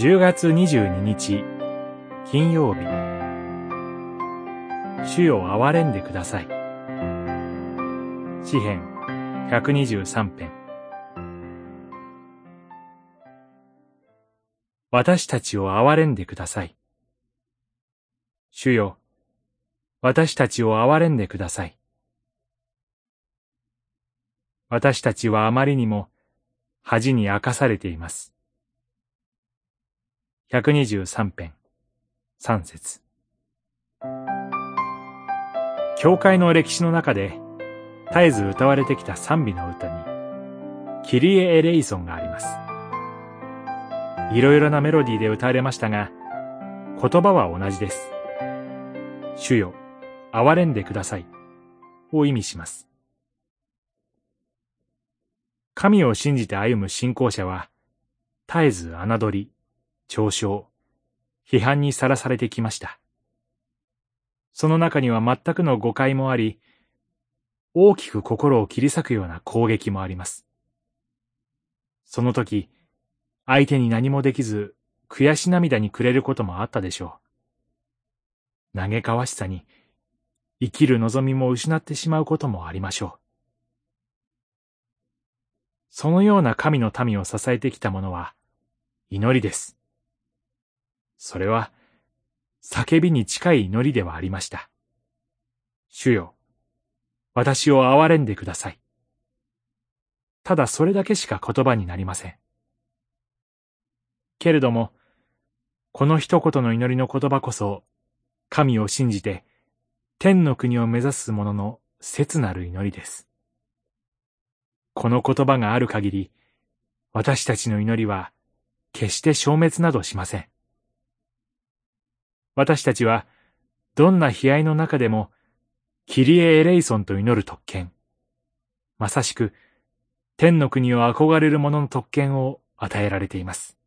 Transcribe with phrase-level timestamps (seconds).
[0.00, 1.44] 10月22日
[2.24, 2.80] 金曜日。
[5.06, 6.46] 主よ憐れんでください。
[8.42, 8.82] 詩編
[9.50, 10.52] 123編。
[14.90, 16.74] 私たちを憐れんでください。
[18.50, 18.96] 主よ
[20.00, 21.76] 私たちを憐れんでください。
[24.70, 26.08] 私たちはあまりにも
[26.80, 28.32] 恥に明かされています。
[30.52, 31.52] 123編、
[32.42, 33.00] 3節
[35.96, 37.38] 教会の歴史の中で、
[38.08, 42.48] 絶えず歌われてきた賛美の歌に、キリエ・エレイソンがあります。
[44.34, 46.10] いろいろなメロディーで歌われましたが、
[47.00, 48.10] 言葉は同じです。
[49.36, 49.72] 主よ、
[50.32, 51.26] 憐れんでください、
[52.10, 52.88] を意味します。
[55.74, 57.70] 神を信じて歩む信仰者は、
[58.48, 59.52] 絶えず侮り、
[60.10, 60.66] 嘲笑、
[61.46, 62.98] 批判にさらされてきました。
[64.52, 66.58] その中には全くの誤解もあり、
[67.74, 70.44] 大きく心を切り裂くような攻撃もあります。
[72.04, 72.68] その時、
[73.46, 74.74] 相手に何もできず、
[75.08, 77.20] 悔し涙にくれることもあったでしょ
[78.74, 78.78] う。
[78.78, 79.64] 嘆かわしさに、
[80.60, 83.20] 生きる望みも失ってしまうこともありましょう。
[85.88, 88.34] そのような神の民を支えてきたものは、
[89.08, 89.79] 祈りです。
[91.22, 91.70] それは、
[92.62, 94.70] 叫びに近い祈りではありました。
[95.90, 96.34] 主よ、
[97.34, 98.80] 私を憐れんでください。
[100.42, 102.36] ただそれだけしか言葉になりません。
[104.38, 104.94] けれども、
[105.92, 107.84] この一言の祈りの言葉こそ、
[108.48, 109.44] 神を信じて、
[110.18, 113.28] 天の国を目指す者の切なる祈りです。
[114.94, 116.30] この言葉がある限り、
[117.12, 118.32] 私たちの祈りは
[118.94, 120.50] 決して消滅などしません。
[122.54, 123.26] 私たちは、
[123.94, 125.30] どんな悲哀の中でも、
[126.06, 127.92] キリエ・エレイソンと祈る特権、
[128.98, 129.52] まさしく、
[130.36, 133.79] 天の国を憧れる者の特権を与えられています。